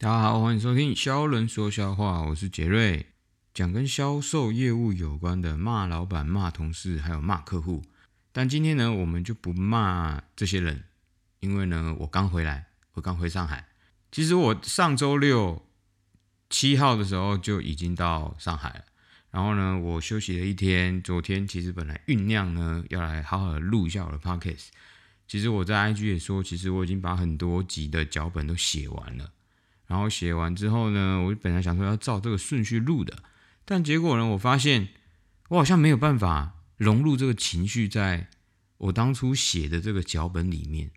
[0.00, 3.06] 大家好，欢迎收听销人说笑话，我是杰瑞，
[3.52, 7.82] 讲跟销售业务有关的，骂老板、骂同事，还有骂客户。
[8.30, 10.84] 但今天呢，我们就不骂这些人，
[11.40, 13.66] 因为呢，我刚回来，我刚回上海。
[14.12, 15.66] 其实我上周六
[16.48, 18.84] 七号的时候就已经到上海了，
[19.32, 21.02] 然后呢，我休息了一天。
[21.02, 24.68] 昨天其实本来酝酿呢，要来好好的录一下我的 podcast。
[25.26, 29.32] 其实我在 IG 也说，其实我已经把很多集的脚本都写完了。
[29.88, 33.16] 然后写完之后呢，我本来想说要照这个顺序录的，
[33.64, 34.88] 但结果呢，我发现
[35.48, 38.28] 我好像没有办法融入这个情绪，在
[38.76, 40.90] 我当初写的这个脚本里面，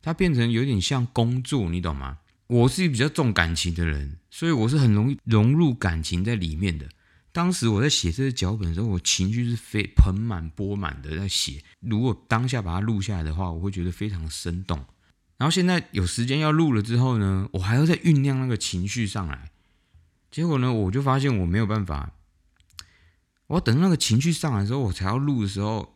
[0.00, 2.18] 它变成有点像工作，你懂吗？
[2.46, 6.88] 我是一个比较重感情的人，所以我是很容易融入感情在里面的。
[7.32, 11.60] 当时我在写这个脚本的时候，我情绪是非盆满钵满的在写。
[11.80, 14.82] 如果当下把它录下来的话，我会觉得非常生动。
[15.38, 19.50] 然后现在有时间要录了之后呢，我还要再酝酿那个情绪上来。
[20.30, 22.12] 结果呢，我就发现我没有办法。
[23.48, 25.94] 我等那个情绪上来之后，我才要录的时候，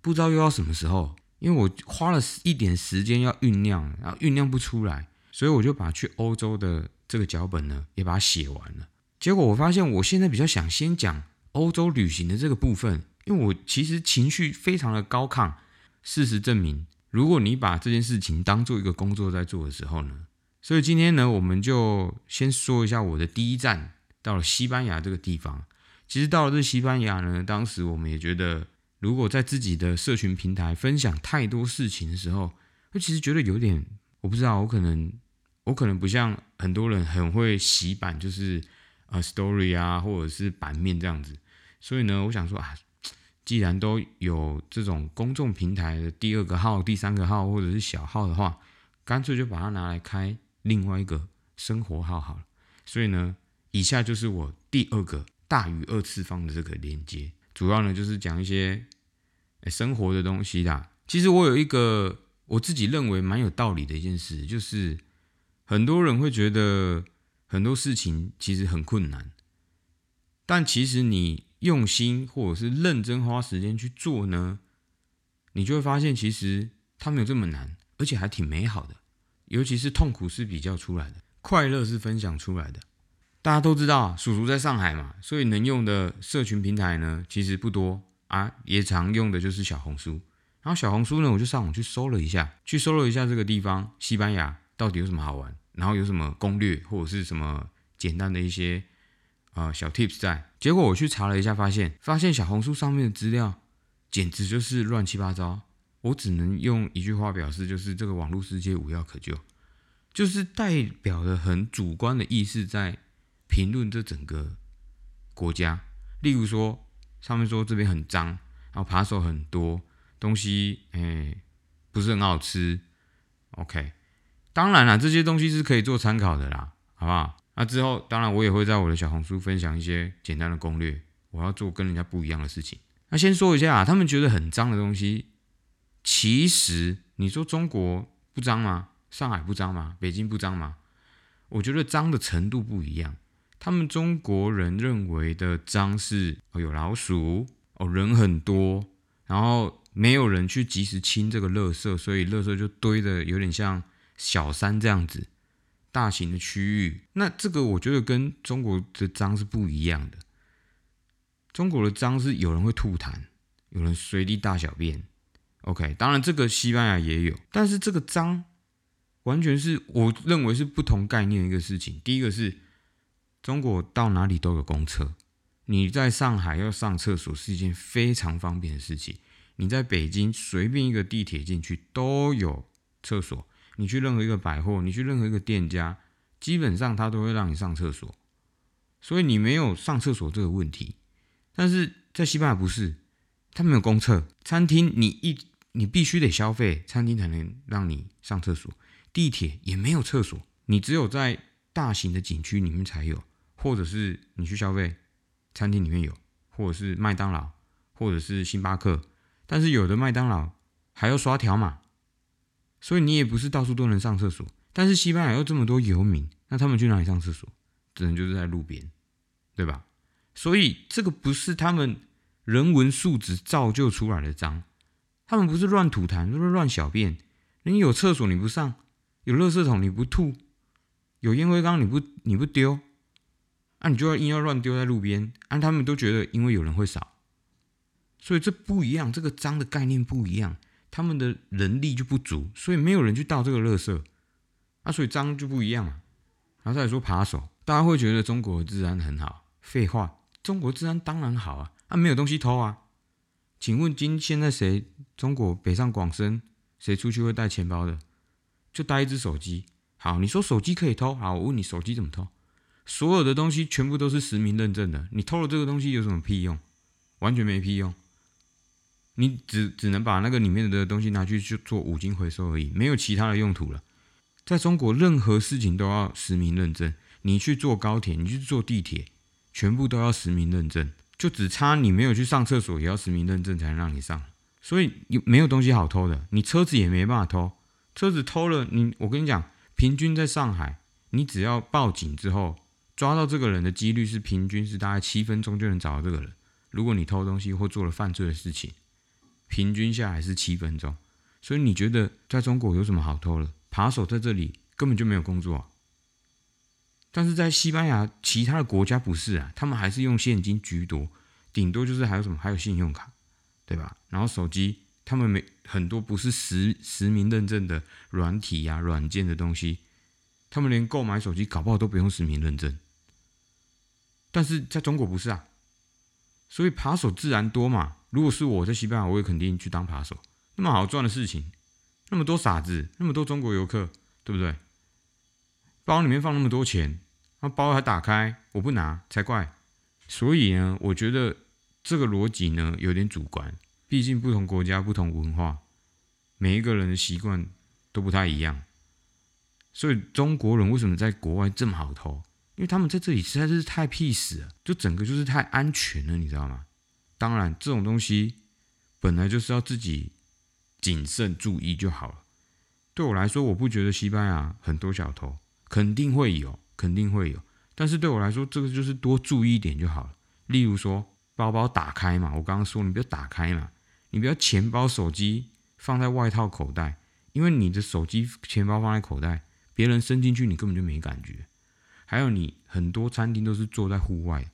[0.00, 5.08] 不知道又要什么时候，因为我花了一点时间要酝酿，然后酝酿不出来。
[5.32, 8.88] 所以我就把去欧洲的这个脚本呢，也把它写完了。
[9.20, 15.52] 结果我发现，我现在比较想先讲欧洲旅行的这个部分，因为我其实情绪非常的高亢。
[16.02, 16.86] 事实证明，
[17.16, 20.26] 如果你把这件事情当做一个工作在做的时候呢，
[20.60, 25.64] 所以今天呢，我们就先说一下我的第一站到了西班牙这个地方。
[26.06, 28.66] 其实到了这西班牙呢，当时我们也觉得，
[28.98, 32.52] 如果在自己的社群平台分享太多事情的时候，
[32.90, 33.82] 会其实觉得有点，
[34.20, 35.10] 我不知道，我可能。
[35.64, 38.62] 我可能不像很多人很会洗版，就是
[39.06, 41.36] 啊 story 啊，或者是版面这样子。
[41.80, 42.72] 所以呢，我想说啊，
[43.46, 48.58] 既然都有这种公众平台的第二个号、第三个号或者是小号的话，
[49.06, 52.44] 干脆就把它拿来开另外一个生活号好了。
[52.84, 53.34] 所以呢，
[53.70, 58.84] 以下就是我第二个大于二次方的这个连接，主要呢就是讲一些
[59.68, 60.90] 生活的东西啦。
[61.06, 64.98] 其实我有一个我自己认为蛮有道理的一件事，就是。
[65.68, 67.04] 很多人会觉得
[67.48, 69.32] 很多事情其实很困难，
[70.46, 74.60] 但其实你用心或者是认真花时间去做呢，
[75.52, 78.96] 你就会发现其实它没有这么难，而且还挺美好的。
[79.46, 82.80] 尤其是痛苦是比较出来的，快乐是分享出来的。
[83.42, 90.20] 大家都知道，叔叔在上海嘛，所以能用的社群平台呢其实不多啊，也常用的就是小红书。
[90.62, 94.58] 然后小红书呢，我就上网去搜了一下，去搜了一下这个地方，西班牙。
[94.76, 95.56] 到底有什么好玩？
[95.72, 98.84] 然后有什么攻略或者是什么简单的一些
[99.56, 100.50] 啊小 tips 在？
[100.60, 103.62] 结果我去查了一下，发现发现小红书上面的资料
[104.10, 105.62] 简直就是乱七八糟。
[106.02, 109.36] 我只能用一句话表示，就是这个网络世界无药可救，
[110.12, 112.98] 就是代表的很主观的意识在
[113.48, 114.56] 评论这整个
[115.34, 115.80] 国家。
[116.20, 116.86] 例如说，
[117.20, 119.80] 上面说这边很脏，然后扒手很多，
[120.20, 121.42] 东西哎
[121.90, 122.80] 不是很好吃。
[123.52, 123.92] OK。
[124.52, 127.36] 当然了，这些东西是可以做参考的啦，好不好？
[127.56, 131.02] 那之后，当然我也会在我的小红书分享一些简单的攻略。
[131.30, 132.78] 我要做跟人家不一样的事情。
[133.08, 135.26] 那先说一下啊，他们觉得很脏的东西，
[136.04, 138.88] 其实你说中国不脏吗？
[139.10, 139.96] 上海不脏吗？
[139.98, 140.76] 北京不脏吗？
[141.48, 143.16] 我觉得脏的程度不一样。
[143.58, 148.84] 他们中国人认为的脏是哦有老鼠哦人很多，
[149.24, 153.82] 然后没有人去及时清这个垃圾，所以垃圾就堆的有点像。
[154.18, 155.28] 小山这样子，
[155.96, 160.18] 大型的区域，那这个我觉得跟中国的脏是不一样的。
[161.54, 163.14] 中国的脏是有人会吐痰，
[163.70, 165.04] 有人随地大小便。
[165.62, 168.44] OK，当然这个西班牙也有，但是这个脏
[169.22, 171.98] 完全是我认为是不同概念一个事情。
[172.04, 172.58] 第一个是
[173.42, 175.14] 中国到哪里都有公厕，
[175.64, 179.16] 你在上海要上厕所是一件非常方便的事情。
[179.56, 182.68] 你在北京随便一个地铁进去都有
[183.02, 183.48] 厕所。
[183.76, 185.98] 你去任何一个百货，你去任何一个店家，
[186.40, 188.14] 基本上他都会让你上厕所，
[189.00, 190.96] 所以你没有上厕所这个问题。
[191.54, 192.96] 但是在西班牙不是，
[193.52, 195.38] 他没有公厕，餐厅你一
[195.72, 198.72] 你必须得消费，餐厅才能让你上厕所。
[199.12, 201.38] 地铁也没有厕所，你只有在
[201.72, 203.24] 大型的景区里面才有，
[203.54, 204.96] 或者是你去消费，
[205.54, 206.14] 餐厅里面有，
[206.48, 207.50] 或者是麦当劳，
[207.92, 209.02] 或者是星巴克。
[209.46, 210.50] 但是有的麦当劳
[210.92, 211.80] 还要刷条码。
[212.80, 217.48] 所以你也不是到处都能上厕所，但是西班牙又这么多游民，那他们去哪里上厕所？
[217.94, 218.90] 只能就是在路边，
[219.54, 219.86] 对吧？
[220.34, 221.96] 所以这个不是他们
[222.44, 224.64] 人文素质造就出来的脏，
[225.26, 227.16] 他们不是乱吐痰，就是乱小便。
[227.62, 228.74] 你有厕所你不上，
[229.24, 230.34] 有垃圾桶你不吐，
[231.20, 232.78] 有烟灰缸你不你不丢，
[233.78, 237.14] 啊，你就要硬要乱丢在路边，啊，他们都觉得因为有人会扫，
[238.20, 240.58] 所以这不一样，这个脏的概念不一样，
[240.96, 244.02] 他们的人力就不足，所以没有人去倒这个垃圾，
[244.82, 246.00] 啊，所以脏就不一样了。
[246.62, 252.78] 然后再来说扒手，大家会觉得中国治安很好，废话，中国治安当然好啊，啊，没有东西偷啊。
[253.60, 254.86] 请问今现在谁
[255.18, 256.40] 中国北上广深
[256.78, 257.98] 谁出去会带钱包的？
[258.72, 259.66] 就带一只手机。
[259.98, 262.28] 好，你说手机可以偷，好，我问你手机怎么偷？
[262.86, 266.58] 所有的东西全部都是实名认证的，你偷了这个东西有什么屁用？
[267.18, 267.92] 完全没屁用。
[269.16, 273.82] 你只只能把那个里面的东西拿去去做五金回收而已，没有其他的用途了。
[274.46, 276.94] 在中国，任何事情都要实名认证。
[277.22, 279.06] 你去坐高铁，你去坐地铁，
[279.52, 280.92] 全部都要实名认证。
[281.18, 284.22] 就只差你没有去上厕所，也要实名认证才能让你上。
[284.60, 286.26] 所以有没有东西好偷的？
[286.30, 287.52] 你车子也没办法偷，
[287.94, 290.78] 车子偷了，你我跟你讲，平均在上海，
[291.10, 292.56] 你只要报警之后
[292.94, 296.32] 抓到这个人的几率是平均是大概七分钟就能找到这个人。
[296.70, 298.72] 如果你偷东西或做了犯罪的事情，
[299.48, 300.96] 平均下来是七分钟。
[301.40, 303.52] 所以你觉得在中国有什么好偷的？
[303.70, 305.70] 扒手在这里根本就没有工作。
[307.12, 311.08] 但是在西班牙，其他的国家不是啊，他们还是用现金居多，
[311.52, 313.12] 顶多就是还有什么，还有信用卡，
[313.64, 313.96] 对吧？
[314.08, 319.78] 然后手机，他们没很多不是实实名认证的软体呀、软件的东西，
[320.50, 322.78] 他们连购买手机搞不好都不用实名认证。
[324.30, 325.46] 但是在中国不是啊，
[326.48, 327.96] 所以扒手自然多嘛。
[328.10, 330.16] 如果是我在西班牙，我也肯定去当扒手，
[330.56, 331.50] 那么好赚的事情，
[332.08, 333.90] 那么多傻子，那么多中国游客，
[334.24, 334.56] 对不对？
[335.84, 337.00] 包里面放那么多钱。
[337.40, 339.54] 那包还打开，我不拿才怪。
[340.08, 341.36] 所以呢，我觉得
[341.84, 343.54] 这个逻辑呢有点主观，
[343.86, 345.58] 毕竟不同国家、不同文化，
[346.38, 347.46] 每一个人的习惯
[347.92, 348.62] 都不太一样。
[349.74, 352.22] 所以中国人为什么在国外这么好偷？
[352.56, 356.66] 因为他们在这里实在是太 peace 了，就整个就是太安全了，你知道吗？
[357.16, 358.34] 当然，这种东西
[359.00, 360.12] 本来就是要自己
[360.80, 362.24] 谨慎注意就好了。
[362.92, 365.38] 对我来说，我不觉得西班牙很多小偷，
[365.68, 366.58] 肯定会有。
[366.78, 367.40] 肯定会有，
[367.74, 370.14] 但是对我来说，这个就是多注意一点就好了。
[370.46, 373.70] 例如说，包包打开嘛，我刚刚说你不要打开嘛，
[374.10, 376.98] 你不要钱包、手机放在外套口袋，
[377.32, 381.46] 因为你的手机、钱包放在口袋，别人伸进去你根本就没感觉。
[382.06, 384.50] 还有，你很多餐厅都是坐在户外，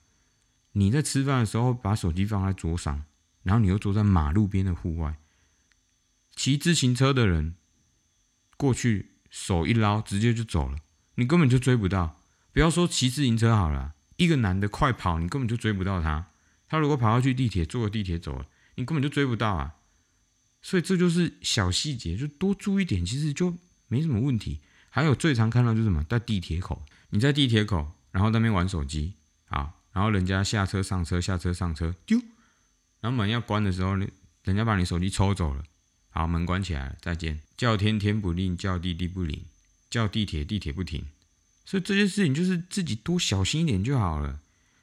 [0.72, 3.04] 你在吃饭的时候把手机放在桌上，
[3.42, 5.16] 然后你又坐在马路边的户外，
[6.34, 7.54] 骑自行车的人
[8.56, 10.78] 过去手一捞，直接就走了。
[11.16, 12.18] 你根本就追不到，
[12.52, 16.30] 不要说骑自行车好了，一个男的快跑，你根本就追不到他。
[16.68, 18.46] 他如果跑下去地铁，坐个地铁走了，
[18.76, 19.74] 你根本就追不到啊。
[20.62, 23.54] 所以这就是小细节，就多注意点，其实就
[23.88, 24.60] 没什么问题。
[24.88, 26.82] 还有最常看到就是什么，在地铁口，
[27.14, 29.12] 你在地铁口，然后那边玩手机，
[29.48, 32.18] 啊，然后人家下车上车，下车上车，丢，
[33.00, 35.62] 然后门要关的时候，人家把你手机抽走了，
[36.08, 37.40] 好，门关起来了，再见。
[37.56, 39.44] 叫天天不应，叫地地不灵。
[39.90, 41.04] 叫地铁，地铁不停，
[41.66, 44.40] 所以这件事情就是自己多小心一点就好了。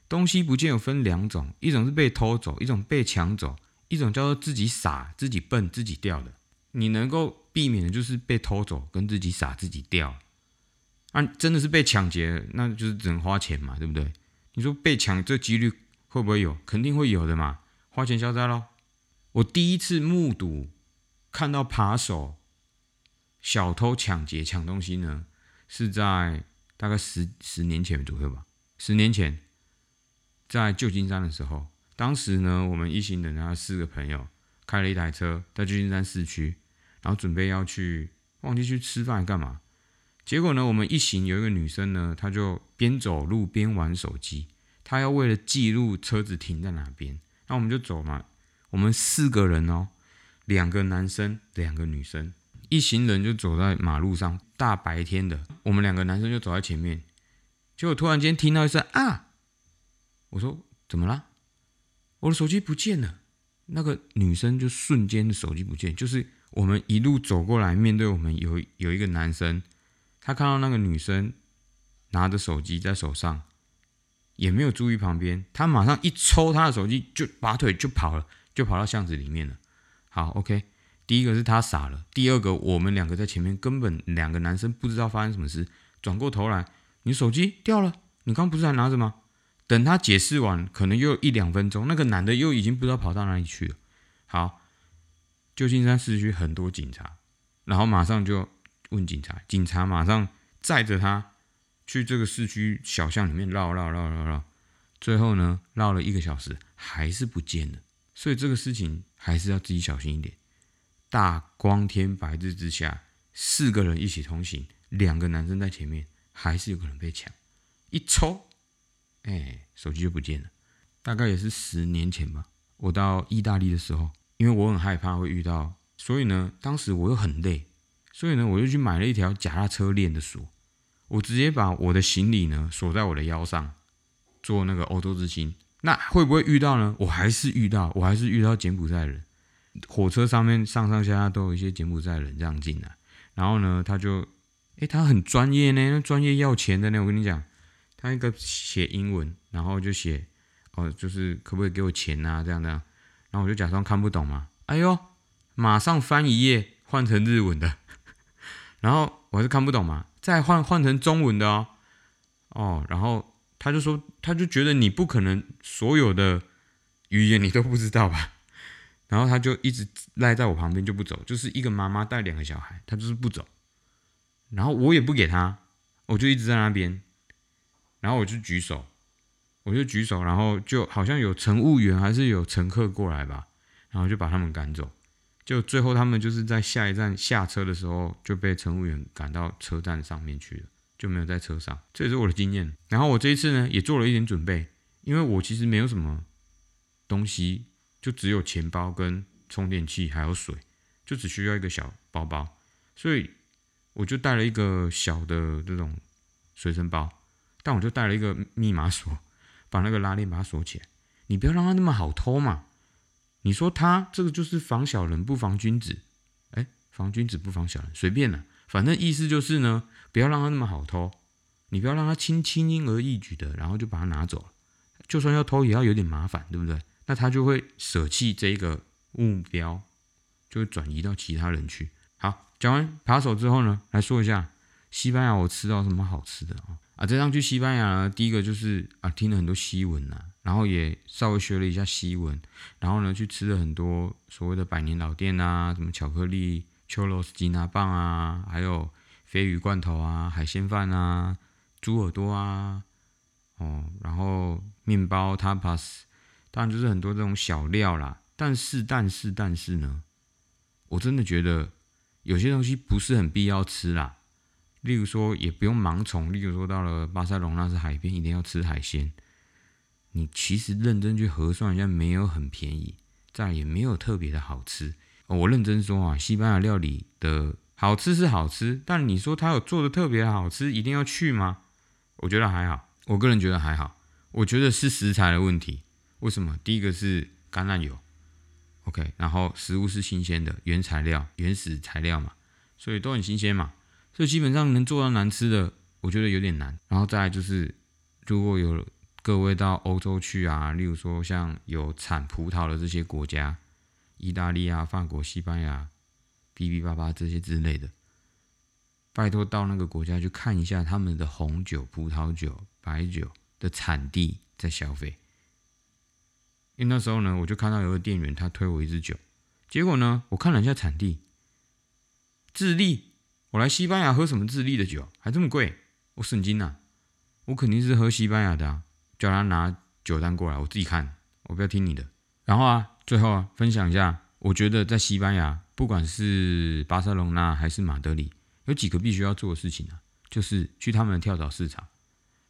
[0.08, 3.56] 东西不见有分两种，一种是被偷走，一种被抢走，
[3.88, 6.32] 一种叫做自己傻、自己笨、自己掉的。
[6.74, 10.16] 你能够避免的就是被偷走跟自己傻、自己掉。
[11.12, 14.14] 啊，真的是被抢劫，那就是只能花钱嘛，对不对？
[14.54, 15.72] 你说被抢这几率
[16.08, 16.58] 会不会有？
[16.66, 18.66] 肯定会有的嘛，花钱消灾喽。
[19.32, 20.70] 我第一次目睹
[21.32, 22.36] 看到扒手。
[23.42, 25.26] 小偷抢劫抢东西呢，
[25.70, 26.44] 是在
[26.76, 28.46] 大概十十年前左右吧。
[28.78, 29.40] 十年前，
[30.50, 34.28] 在旧金山的时候，当时呢，我们一行人啊四个朋友
[34.66, 36.58] 开了一台车在旧金山市区，
[37.02, 38.10] 然后准备要去
[38.42, 39.62] 忘记去吃饭干嘛。
[40.30, 44.46] 结果呢，我们一行有一个女生呢，她就边走路边玩手机，
[44.84, 48.26] 她要为了记录车子停在哪边，那我们就走嘛。
[48.70, 49.88] 我们四个人哦，
[50.46, 52.32] 两个男生，两个女生。
[52.70, 57.02] 一行人就走在马路上，大白天的，我们两个男生就走在前面，
[57.76, 59.30] 结果突然间听到一声啊！
[60.30, 61.26] 我说怎么了？
[62.20, 63.22] 我的手机不见了。
[63.66, 69.64] 那个女生就瞬间手机不见，就是我们一路走过来，面对我们有有一个男生，
[70.30, 71.34] 他看到那个女生
[72.12, 73.42] 拿着手机在手上，
[74.36, 79.58] 也没有注意旁边，他马上一抽他的手机，就拔腿就跑了，就跑到巷子里面了。
[80.08, 80.66] 好，OK。
[81.08, 85.68] 第一个是他傻了，第二个我们两个在前面，根本两个男生不知道发生什么事，
[86.00, 86.68] 转过头来，
[87.02, 87.92] 你手机掉了，
[88.26, 89.16] 你刚不是还拿着吗？
[89.66, 93.76] 等他解释完，可能又一两分钟，那个男的又已经不知道跑到哪里去了。
[94.28, 94.62] 好，
[95.56, 97.18] 旧金山市区很多警察，
[97.66, 98.48] 然后马上就
[98.90, 100.28] 问警察，警察马上
[100.62, 101.32] 载着他
[101.86, 104.44] 去这个市区小巷里面绕绕绕绕绕，
[105.00, 107.80] 最后呢绕了一个小时还是不见了。
[108.14, 110.36] 所以这个事情还是要自己小心一点。
[111.10, 113.04] 大光天白日之下，
[113.34, 117.32] 四个人一起同行，两个男生在前面，还是有可能被抢。
[117.90, 118.48] 一抽，
[119.24, 120.50] 哎，手机就不见了。
[121.02, 122.46] 大概也是十年前吧。
[122.78, 127.66] 我到意大利的时候，因为我很害怕会遇到，所以呢，当时我又很累，
[128.20, 130.46] 所以呢，我就去买了一条脚踏车链的锁。
[131.08, 133.76] 我直接把我的行李呢锁在我的腰上，
[134.44, 135.56] 做那个欧洲之星。
[135.84, 136.94] 那会不会遇到呢？
[137.00, 139.24] 我还是遇到，我还是遇到柬埔寨人。
[139.88, 142.98] 火车上面上上下下都有一些柬埔寨人这样进来，
[143.36, 144.28] 然后呢，他就，
[144.80, 147.00] 诶，他很专业呢，专业要钱的呢。
[147.00, 147.42] 我跟你讲，
[147.96, 150.28] 他一个写英文，然后就写，
[150.74, 152.44] 哦，就是可不可以给我钱啊？
[152.44, 152.70] 这样的，
[153.32, 154.50] 然后我就假装看不懂嘛。
[154.66, 155.00] 哎呦，
[155.56, 157.78] 马上翻一页换成日文的，
[158.82, 161.68] 然后我还是看不懂嘛，再换换成中文的哦，
[162.50, 166.42] 哦，然后他就说，他就觉得你不可能所有的
[167.10, 168.32] 语言你都不知道吧？
[169.10, 173.48] 然后他就一直赖在我旁边就不走，就是一个妈妈带两个小孩，他就是不走。
[174.52, 175.58] 然后我也不给他，
[176.06, 177.02] 我就一直在那边。
[178.00, 178.86] 然后我就举手，
[179.64, 183.48] 我就举手，然后就好像有乘务员还是有乘客过来吧，
[183.90, 184.90] 然后就把他们赶走。
[185.50, 191.76] 就最后他们就是在下一站下车的时候就被乘务员赶到车站上面去了，就没有在车上。
[191.92, 192.78] 这也是我的经验。
[192.88, 194.68] 然后我这一次呢也做了一点准备，
[195.02, 196.24] 因为我其实没有什么
[197.08, 197.66] 东西。
[198.00, 200.56] 就只有钱包跟充电器还有水，
[201.04, 202.60] 就只需要一个小包包，
[202.96, 203.32] 所以
[203.94, 205.98] 我就带了一个小的这种
[206.54, 207.10] 随身包，
[207.64, 209.18] 但我就带了一个密码锁，
[209.68, 210.86] 把那个拉链把它锁起来。
[211.26, 212.68] 你不要让它那么好偷嘛！
[213.44, 216.00] 你说他这个就是防小人不防君子，
[216.52, 221.12] 哎，防君子不防小人，随便了，反正意思就是呢，不要让他那么好偷，
[221.70, 224.52] 你不要让他轻轻轻而易举的，然后就把它拿走了，
[225.08, 226.80] 就算要偷也要有点麻烦，对不对？
[227.06, 229.82] 那他就会舍弃这个目标，
[230.50, 231.90] 就会转移到其他人去。
[232.18, 234.52] 好，讲完扒手之后呢，来说一下
[234.92, 236.78] 西班牙我吃到什么好吃的啊？
[236.96, 242.42] 啊，这趟去西班牙，第一个就是啊，听了很多西文呐，然后也稍微学了一下西文，
[242.80, 248.90] 然后呢，去吃了很多所谓的百年老店啊，什么巧克力、秋罗斯吉拿棒啊，还有
[249.32, 251.38] 鲱鱼罐头啊、海鲜饭啊、
[251.80, 252.82] 猪耳朵啊，
[253.58, 256.02] 哦，然后面包 tapas。
[256.50, 260.02] 当然就是很多这种小料啦，但是但是但是呢，
[260.88, 261.74] 我真的觉得
[262.24, 264.16] 有些东西不是很必要吃啦。
[264.82, 266.34] 例如说，也不用盲从。
[266.34, 269.14] 例如说，到了巴塞隆那是海边，一定要吃海鲜。
[270.12, 272.96] 你其实认真去核算一下，没有很便宜，
[273.32, 274.96] 再也没有特别的好吃。
[275.28, 281.60] 我认真说啊，西班牙料理的好吃是好吃，但你说它有做的特别好吃，一定要去吗？
[282.18, 283.98] 我觉得还好，我个人觉得还好。
[284.32, 285.84] 我觉得是食材的问题。
[286.20, 286.60] 为什么？
[286.64, 287.98] 第一个是橄榄油
[288.84, 292.34] ，OK，然后食物是新鲜的，原材料、原始材料嘛，
[292.78, 293.72] 所以都很新鲜嘛，
[294.14, 296.78] 所以基本上能做到难吃的，我觉得有点难。
[296.90, 297.74] 然后再来就是，
[298.28, 298.86] 如果有
[299.22, 303.58] 各位到欧洲去啊，例如说像有产葡萄的这些国家，
[304.18, 305.90] 意大利啊、法国、西班牙、
[306.56, 307.90] 哔哔叭叭这些之类的，
[309.14, 315.18] 拜托到那个国家去看一下他们的红酒、葡萄酒、白酒的产地，在消费。
[316.78, 319.16] 因为那时候呢，我就看到有个店员他推我一支酒，
[319.70, 321.20] 结果呢，我看了一下产地，
[322.54, 323.12] 智利，
[323.52, 325.78] 我来西班牙喝什么智利的酒，还这么贵，
[326.16, 326.78] 我神经呐！
[327.46, 328.84] 我肯定是喝西班牙的啊，
[329.20, 332.08] 叫他拿酒单过来，我自己看，我不要听你的。
[332.46, 338.32] 然后啊，最后啊，分享一下，我觉得在西班牙，不管是巴塞隆纳还是马德里，
[338.66, 340.00] 有几个必须要做的事情啊，
[340.30, 341.86] 就是去他们的跳蚤市场。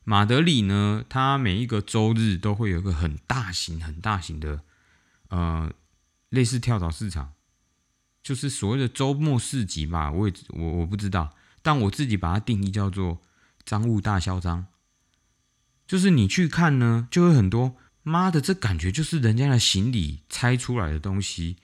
[0.05, 4.61] 马德里呢，它每一个周日都会有一个很大型、很大型的，
[5.29, 5.71] 呃，
[6.29, 7.33] 类似跳蚤市场，
[8.23, 10.11] 就是所谓的周末市集吧。
[10.11, 13.21] 我也我我不知道，但我自己把它定义叫做
[13.65, 14.65] “赃物大销赃”。
[15.89, 21.55] 就是你去看呢，就会很多，妈的，这感觉就是人家的行李拆出来的东西，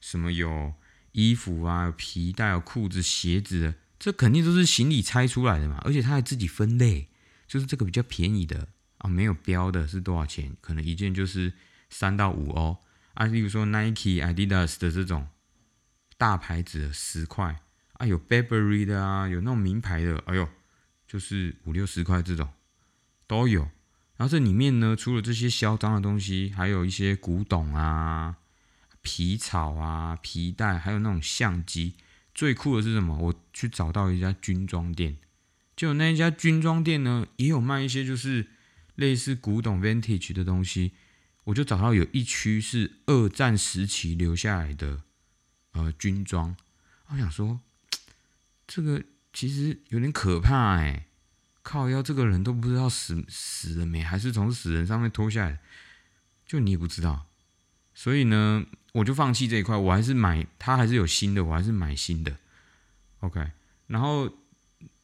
[0.00, 0.72] 什么有
[1.12, 5.82] 衣服啊、皮带、裤子、鞋子，这肯定都是行李拆出来的嘛。
[5.84, 7.08] 而且他还自己分类。
[7.46, 10.56] 就是这个比较便宜的啊，没有标的是多少钱？
[10.62, 11.52] 可能一件就是
[11.90, 12.78] 三到五欧
[13.12, 13.26] 啊。
[13.26, 15.28] 例如说 Nike、Adidas 的这种
[16.16, 17.60] 大牌子的十块
[17.92, 20.48] 啊，有 Burberry 的啊，有那种名牌的，哎呦，
[21.06, 22.48] 就是五六十块这种
[23.34, 23.62] 都有。
[24.16, 28.36] 然后这里面呢，除了这些嚣张的东西，还有一些古董啊、
[29.02, 31.94] 皮草啊、皮带，还有那种相机。
[32.34, 33.16] 最酷的是什么？
[33.16, 35.16] 我去找到一家军装店。
[35.76, 38.46] 就那一家军装店呢，也有卖一些就是
[38.94, 40.92] 类似古董 vintage 的东西。
[41.44, 45.02] 我就找到有一区是二战时期留下来的
[45.72, 46.56] 呃军装，
[47.08, 47.60] 我想说
[48.66, 51.06] 这个其实有点可怕哎，
[51.64, 55.58] 靠腰这个人都不知道死死了没，还是从死人上面脱下来，
[56.46, 57.26] 就你也不知道，
[57.92, 62.36] 所以呢，我就放弃这一块，我还是买他还是有新的，我还是买新的
[63.18, 63.50] ，OK，
[63.88, 64.30] 然后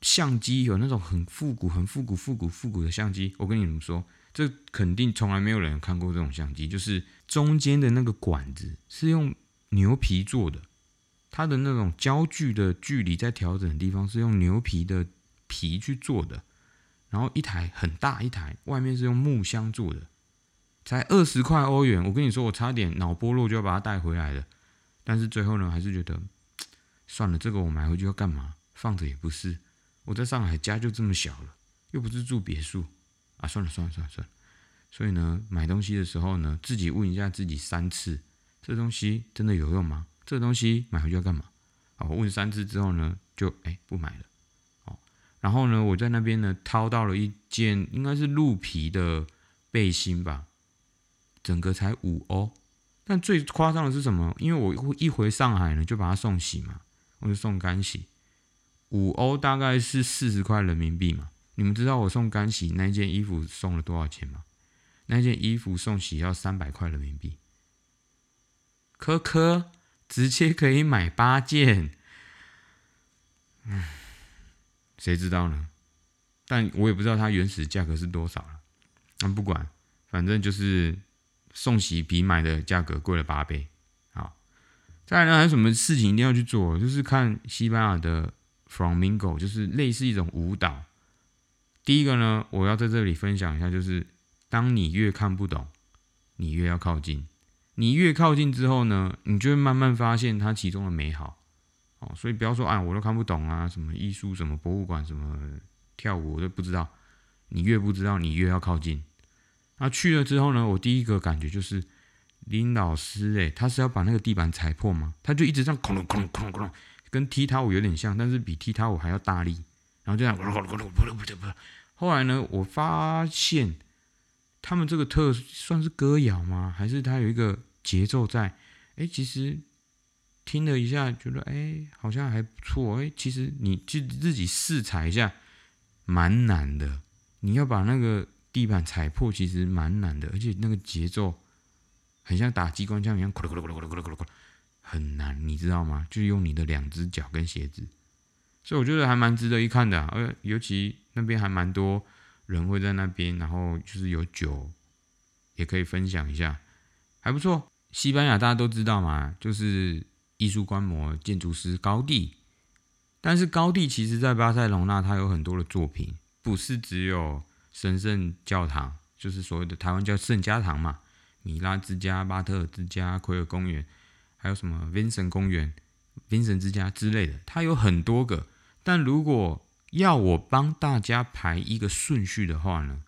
[0.00, 4.04] 相机有那种很复古、很复古、复古、复古的相机，我跟你们说。
[4.32, 9.34] 这肯定从来没有人看过这种相机，就是中间的那个管子是用
[9.70, 10.62] 牛皮做的，
[11.32, 15.04] 它的那种焦距的距离在调整的地方是用牛皮的
[15.48, 16.44] 皮去做的，
[17.10, 20.06] 然后一台很大一台，外面是用木箱做的，
[20.84, 22.02] 才二十块欧元。
[22.04, 24.46] 我跟你说，我差点脑波弱就要把它带回来了，
[25.04, 26.18] 但是最后呢，还是觉得
[27.06, 28.54] 算了，这个我买回去要干嘛？
[28.72, 29.58] 放着也不是，
[30.04, 31.56] 我在上海家就这么小了，
[31.90, 32.86] 又不是住别墅。
[33.38, 34.30] 啊，算了算了算了算了，
[34.90, 38.20] 所以呢，买东西的时候呢，自己问一下自己三次，
[38.60, 40.06] 这东西真的有用吗？
[40.26, 41.46] 这东西买回去要干嘛？
[41.96, 44.24] 好，问三次之后呢，就哎不买了。
[45.40, 49.26] 然后呢，我在那边呢掏到了一件应该是鹿皮的
[49.70, 50.44] 背心吧，
[51.42, 52.52] 整个才五欧。
[53.04, 54.34] 但最夸张的是什么？
[54.38, 56.82] 因为我一回上海呢，就把它送洗嘛，
[57.18, 58.04] 我就送干洗，
[58.90, 61.30] 五欧大概是四十块人民币嘛。
[61.56, 64.44] 你们知道我送干洗那件衣服送了多少钱吗？
[65.06, 67.38] 那件衣服送洗要三百块人民币，
[68.96, 69.72] 科科
[70.08, 71.96] 直接可以买八件，
[73.64, 73.82] 嗯，
[75.00, 75.66] 谁知道呢？
[76.46, 78.60] 但我也不知道它原始价格是多少了。
[79.20, 79.66] 那不管，
[80.08, 80.96] 反正就是
[81.54, 83.66] 送洗比买的价格贵了八倍。
[84.12, 84.36] 好，
[85.06, 86.78] 再来呢，还有什么事情一定要去做？
[86.78, 88.32] 就是看西班牙的
[88.68, 90.84] Flamingo，就是类似一种舞蹈。
[91.84, 94.06] 第一个呢，我要在这里分享一下，就是
[94.48, 95.66] 当你越看不懂，
[96.36, 97.26] 你越要靠近。
[97.76, 101.39] 你越靠近之后呢，你就会慢慢发现它其中的美好。
[102.00, 105.38] 哦，所以不要说啊，我都看不懂啊，什么艺术、什么博物馆、什么
[105.96, 106.88] 跳舞，我都不知道。
[107.50, 109.02] 你越不知道，你越要靠近。
[109.78, 111.82] 那去了之后呢，我第一个感觉就是
[112.46, 115.14] 林老师，诶，他是要把那个地板踩破吗？
[115.22, 116.70] 他就一直这样，哐隆哐隆哐隆哐隆，
[117.10, 119.62] 跟踢踏舞有点像，但是比踢踏舞还要大力。
[120.04, 120.36] 然后这样，
[121.94, 123.74] 后来呢，我发现
[124.62, 126.74] 他们这个特算是歌谣吗？
[126.76, 128.56] 还是他有一个节奏在？
[128.96, 129.58] 哎，其实
[130.44, 133.00] 听了一下，觉得哎，好像还不错。
[133.00, 135.32] 哎，其实你就自己试踩一下，
[136.04, 137.02] 蛮难的。
[137.40, 141.40] 你要把那个地板踩破，其实蛮难的，而且那个节奏
[142.22, 143.32] 很像打机关枪一样，
[144.82, 146.06] 很难，你知道吗？
[146.10, 147.86] 就用你的两只脚跟鞋子。
[148.62, 152.04] 所以我觉得还蛮值得一看的，而尤其那边还蛮多
[152.46, 154.70] 人会在那边，然后就是有酒，
[155.56, 156.58] 也可以分享一下，
[157.20, 157.68] 还不错。
[157.92, 160.06] 西班牙大家都知道嘛，就是
[160.40, 162.36] 艺术观摩建筑师高地，
[163.20, 171.00] 但是高地其实在巴塞隆纳他有很多的作品，不是只有神圣教堂，就是所谓的台湾叫圣家堂嘛，
[171.42, 173.84] 米拉之家、巴特尔之家、奎尔公园，
[174.38, 175.74] 还有什么 Vincent 公园、
[176.30, 178.46] Vincent 之家之类的，它有很多个。
[178.82, 183.02] 但如果要我帮大家排一个顺序的话呢，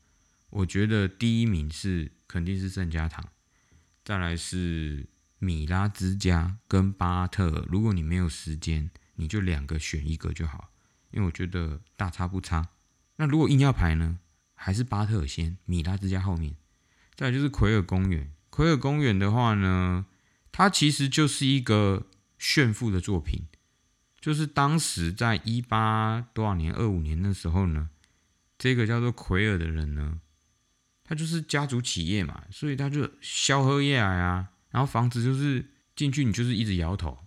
[0.50, 3.24] 我觉得第一名是肯定是圣家堂，
[4.04, 5.06] 再来是
[5.42, 7.66] 米拉之家跟巴特。
[7.68, 10.70] 如果你没有时间，你就两个选一个就好，
[11.10, 12.68] 因为我觉得大差不差。
[13.16, 14.20] 那如果硬要排呢，
[14.54, 16.54] 还是巴特尔先，米拉之家后面。
[17.16, 20.06] 再就是奎尔公园，奎尔公园的话呢，
[20.52, 22.06] 它其实就是一个
[22.38, 23.48] 炫富的作品。
[24.20, 27.90] 就是当时在一八多少年二五年的时候呢，
[28.56, 30.20] 这个叫做奎尔的人呢，
[31.02, 37.18] 他就是家族企业嘛，所以他就销喝业啊，然后房子就是进去你就是一直摇头，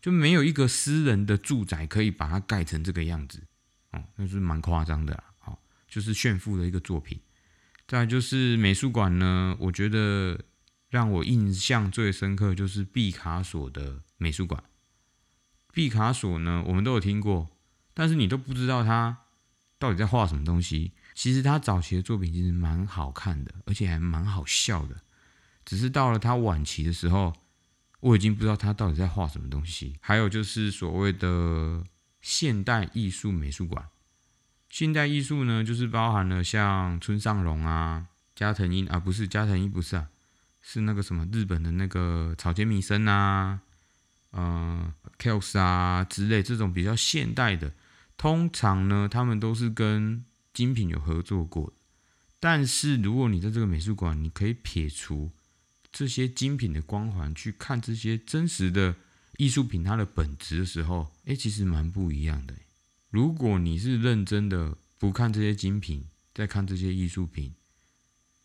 [0.00, 3.42] 就没有一个私人的住宅可以把它盖成这个样子，
[3.90, 7.20] 哦，那是蛮夸张的，好，就是炫富的一个作品。
[7.86, 10.40] 再就是美术馆呢，我觉得
[10.88, 14.64] 让我印象最深刻就是毕卡索的美术馆。
[15.74, 17.50] 毕卡索呢，我们都有听过，
[17.92, 19.18] 但是你都不知道他
[19.78, 20.92] 到底在画什么东西。
[21.14, 25.02] 其实他早期的作品其实蛮好看的，而且还蛮好笑的。
[25.64, 27.32] 只是到了他晚期的时候，
[28.00, 29.96] 我已经不知道他到底在画什么东西。
[30.00, 31.84] 还有就是所谓的
[32.20, 33.88] 现代艺术美术馆，
[34.68, 40.08] 现代艺术呢，就是包含了像村上隆啊、加藤鹰啊，不是加藤鹰，不是啊，
[40.60, 43.60] 是那个什么日本的那个草间弥生啊。
[44.30, 47.74] 呃 k e l s 啊之类这种比较现代的，
[48.16, 51.70] 通常呢，他们都是跟精品有合作过。
[52.40, 55.30] 但是如果你在这个美术馆，你可以撇除
[55.92, 58.96] 这些精品的光环，去看这些真实的
[59.36, 62.54] 艺术品它的本质的时候，哎，其实蛮不一样的。
[63.10, 67.54] 如果你是认真的不看这些精品，再看这些艺术品，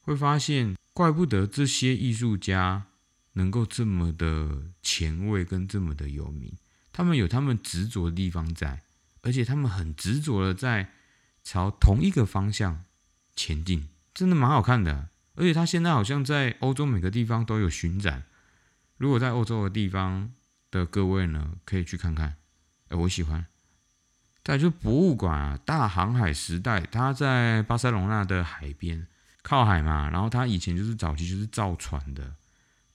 [0.02, 2.88] 会发现，怪不得这些艺术家
[3.34, 6.54] 能够这么的前卫跟这么的有名。
[6.92, 8.82] 他们有他们执着的地方在，
[9.22, 10.92] 而且他们很执着的在
[11.44, 12.84] 朝同一个方向。
[13.36, 18.24] 前进真的蛮好看的，而且他现在好像在欧洲每个地方都有巡展。
[18.98, 20.32] 如果在欧洲的地方
[20.72, 22.36] 的各位呢，可以去看看。
[22.90, 23.46] 哎，我喜欢。
[24.44, 29.06] 再就博物馆啊，大航海时代，它在巴塞隆纳的海边，
[29.42, 30.10] 靠海嘛。
[30.10, 32.34] 然后它以前就是早期就是造船的，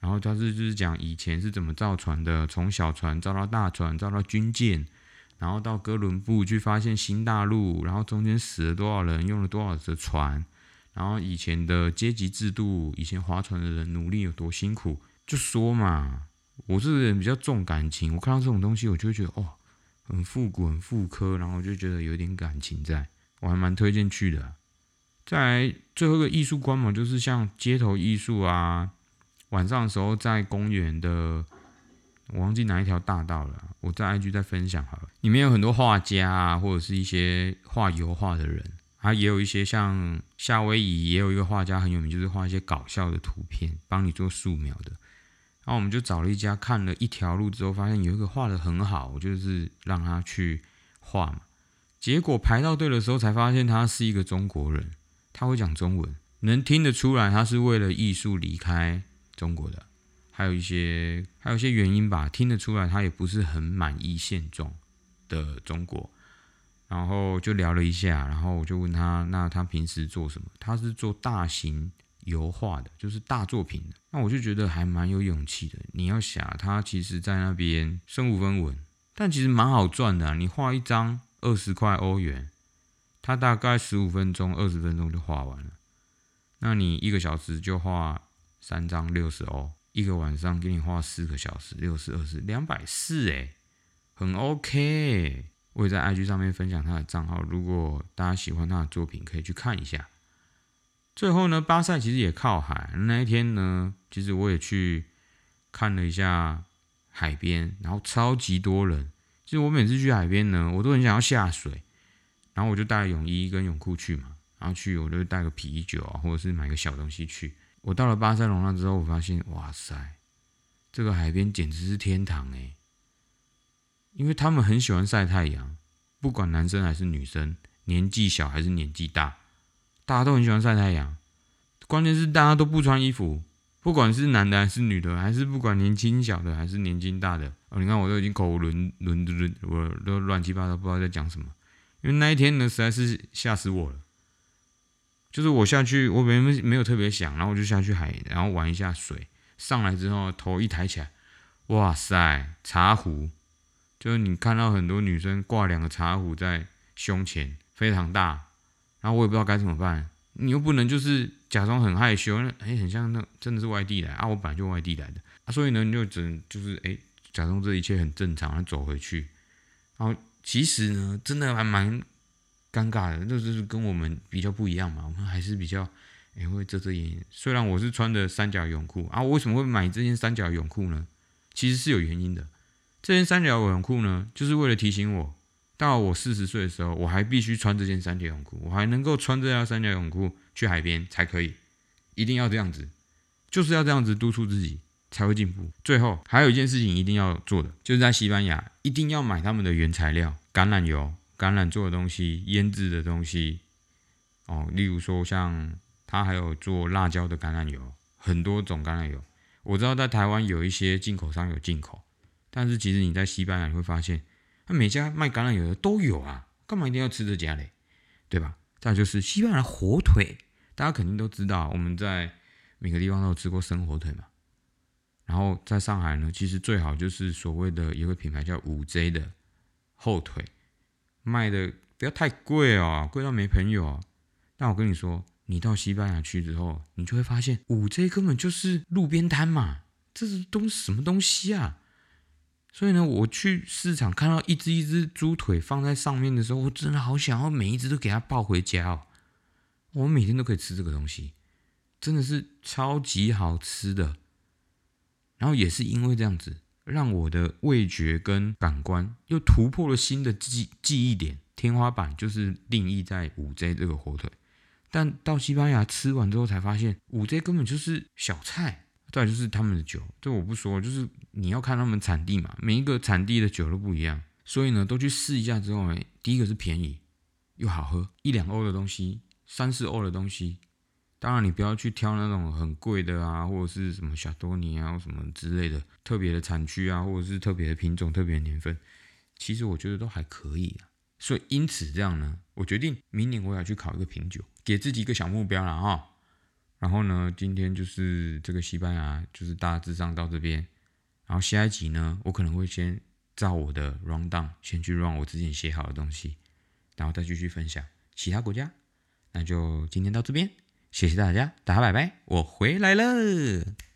[0.01, 4.87] 然后它是就是讲以前是怎么造船的，从小船造到大船，造到军舰。
[5.39, 10.45] 然后到哥伦布去发现新大陆，然后中间死了多少人，用了多少的船，
[10.95, 16.25] 然后以前的阶级制度，以前划船的人努力有多辛苦，就说嘛。
[16.67, 19.49] 我这个人比较重感情，我看到这种东西，我就会觉得哦，
[20.05, 23.09] 很复古，很复刻，然后我就觉得有点感情在，
[23.41, 24.55] 我还蛮推荐去的。
[25.25, 28.91] 再来最后一个艺术观嘛，就是像街头艺术啊，
[29.49, 31.45] 晚上的时候在公园的。
[32.29, 35.09] 我忘记哪一条大道了，我在 IG 再分享好了。
[35.21, 38.65] 里面有很多画家啊，或者是一些画油画的人，
[39.03, 44.93] 还也有一些像夏威夷也有一个画家很有名，就是画一些搞笑的图片，帮你做素描的。
[45.65, 50.63] 然后我们就找了一家，看了一条路之后，发现有一个画的很好，我就是让他去
[51.01, 51.41] 画嘛。
[51.99, 54.93] 结果排到队的时候，才发现他是一个中国人，
[55.33, 59.03] 他会讲中文，能听得出来他是为了艺术离开
[59.35, 59.87] 中国的。
[60.31, 64.73] 还有一些，还有一些原因吧，听得出来他也不是很满意现状
[65.29, 66.09] 的中国，
[66.93, 70.49] 然后就聊了一下，然后我就问他，那他平时做什么？
[70.61, 71.91] 他是做大型
[72.25, 73.97] 油画的，就是大作品的。
[74.11, 75.79] 那我就觉得还蛮有勇气的。
[75.95, 78.77] 你要想，他其实在那边身无分文，
[79.15, 80.35] 但其实蛮好赚的。
[80.35, 82.51] 你画一张二十块欧元，
[83.23, 85.71] 他大概十五分钟、二十分钟就画完了。
[86.59, 88.21] 那你一个小时就画
[88.61, 89.71] 三张六十欧。
[89.93, 93.55] 一个晚上给你画四个小时，六十二十两百四，哎，
[94.13, 95.52] 很 OK。
[95.73, 100.09] 我也在 IG 上面分享他的账号，如果大家喜欢他的作品，可以去看一下。
[101.15, 105.07] 最后呢，巴塞其实也靠海，那一天呢，其实我也去
[105.71, 106.65] 看了一下
[107.09, 109.13] 海边，然后超级多人。
[109.45, 111.83] 其实我每次去海边呢，我都很想要下水，
[112.55, 117.55] 然后我就带泳衣跟泳裤去嘛，然后去我就带个啤酒啊，或者是买个小东西去。
[117.83, 120.15] 我到了巴塞隆那之后，我发现，哇塞，
[120.91, 122.77] 这个海边简直是天堂哎！
[124.13, 125.77] 因为他们很喜欢晒太阳，
[126.21, 129.37] 不管男生还是女生，年纪小还是年纪大，
[130.05, 131.17] 大家都很喜欢晒太阳。
[131.87, 133.43] 关键是大家都不穿衣服，
[133.81, 137.53] 不管是男的还是女的，还是不管年轻小的还是年纪大的。
[137.71, 139.27] 哦，你看我都已经口无伦伦，
[139.63, 141.47] 我都乱七八糟，不知道在讲什么。
[142.03, 143.97] 因为那一天呢，实在是吓死我了。
[145.31, 149.29] 就是我下去，我没没有特别想，然后我就下去海，然后玩一下水。
[149.57, 151.11] 上来之后，头一抬起来，
[151.69, 153.31] 哇塞，茶壶！
[154.03, 158.47] 就是你看到很多女生挂两个茶壶在胸前，非常大。
[159.01, 166.99] 然后我也不知道该怎么办，你又不能就是假装很害羞，哎，很像那真的是外地来啊，我本来就外地来的啊，所以呢，你就只能就是哎，
[167.33, 169.29] 假装这一切很正常，然后走回去。
[169.97, 172.03] 然后其实呢，真的还蛮。
[172.73, 175.05] 尴尬的，就是跟我们比较不一样嘛。
[175.05, 175.87] 我们还是比较，
[176.39, 177.23] 哎，会遮遮掩掩。
[177.31, 181.07] 虽然我是穿的三角泳裤啊，我为什么会买这件三角泳裤呢？
[181.53, 182.47] 其实是有原因的。
[183.03, 185.35] 这件三角泳裤呢，就是为了提醒我，
[185.77, 191.55] 到我四十岁的时候，我还必须穿这件三角泳裤，我还能够穿这条三角泳裤去海边才可以。
[192.15, 192.89] 一定要这样子，
[193.51, 195.71] 就是要这样子督促自己才会进步。
[195.83, 201.13] 最后还有一件事情一定要做的，就是在西班牙一定要买他们的原材料橄榄油。
[201.39, 203.63] 橄榄做的东西、腌制的东西，
[204.47, 205.75] 哦，例如说像
[206.07, 209.25] 他还有做辣椒的橄榄油，很多种橄榄油。
[209.65, 212.01] 我知道在台湾有一些进口商有进口，
[212.55, 214.23] 但是其实你在西班牙你会发现，
[214.67, 217.73] 他每家卖橄榄油的都有啊，干嘛一定要吃这家嘞？
[218.29, 218.59] 对吧？
[218.79, 220.37] 再就是西班牙火腿，
[220.75, 222.31] 大家肯定都知道，我们在
[222.79, 224.25] 每个地方都有吃过生火腿嘛。
[225.25, 229.33] 然后在上海呢，其实最好就是所谓的一个品牌叫五 J 的
[229.95, 230.45] 后腿。
[231.23, 234.01] 卖的不要太贵哦，贵到没朋友。
[234.57, 241.79] 但我跟你说，你到西班牙去之后，你就会发现五 J 根本就是路边摊嘛，这是东什么东西啊？
[242.73, 249.03] 所以呢，我去市场看到一只一只猪腿放在上面的时候，我真的好想要每一只都给它抱回家哦。
[249.93, 251.35] 我每天都可以吃这个东西，
[252.01, 254.17] 真的是超级好吃的。
[255.37, 264.31] 然后也是因为这样子，让我的味觉跟感官又突破了新的记记忆点，天花板就是定义在五 J 这个火腿。
[264.91, 268.87] 但到西班牙吃完之后才发现，五 J 根本就是小菜。
[269.13, 276.99] 再就是他们的酒，这我不说，就是你要看他们产地嘛，每一个产地的酒都不一样，所以呢，都去试一下之后，哎，第一个是便宜
[277.57, 280.57] 又好喝，一两欧的东西，三四欧的东西，
[281.19, 288.75] 当然你不要去挑那种很贵的啊，或者是什么小多尼啊，什么之类的特别的产区啊，或者是特别的品种、特别的年份，
[289.37, 290.89] 其实我觉得都还可以啊。
[291.19, 296.09] 所以因此这样呢，我决定明年我要去考一个品酒，给自己一个小目标了哈。
[296.83, 300.67] 然后呢，今天就是这个西班牙，就是大致上到这边。
[301.27, 303.01] 然后下一集呢，我可能会先
[303.37, 306.35] 照我的 round down，先去 run 我之前写好的东西，
[306.97, 307.85] 然后再继续分享
[308.17, 308.69] 其他国家。
[309.31, 310.51] 那就今天到这边，
[310.91, 313.92] 谢谢大家，大家拜拜，我回来了。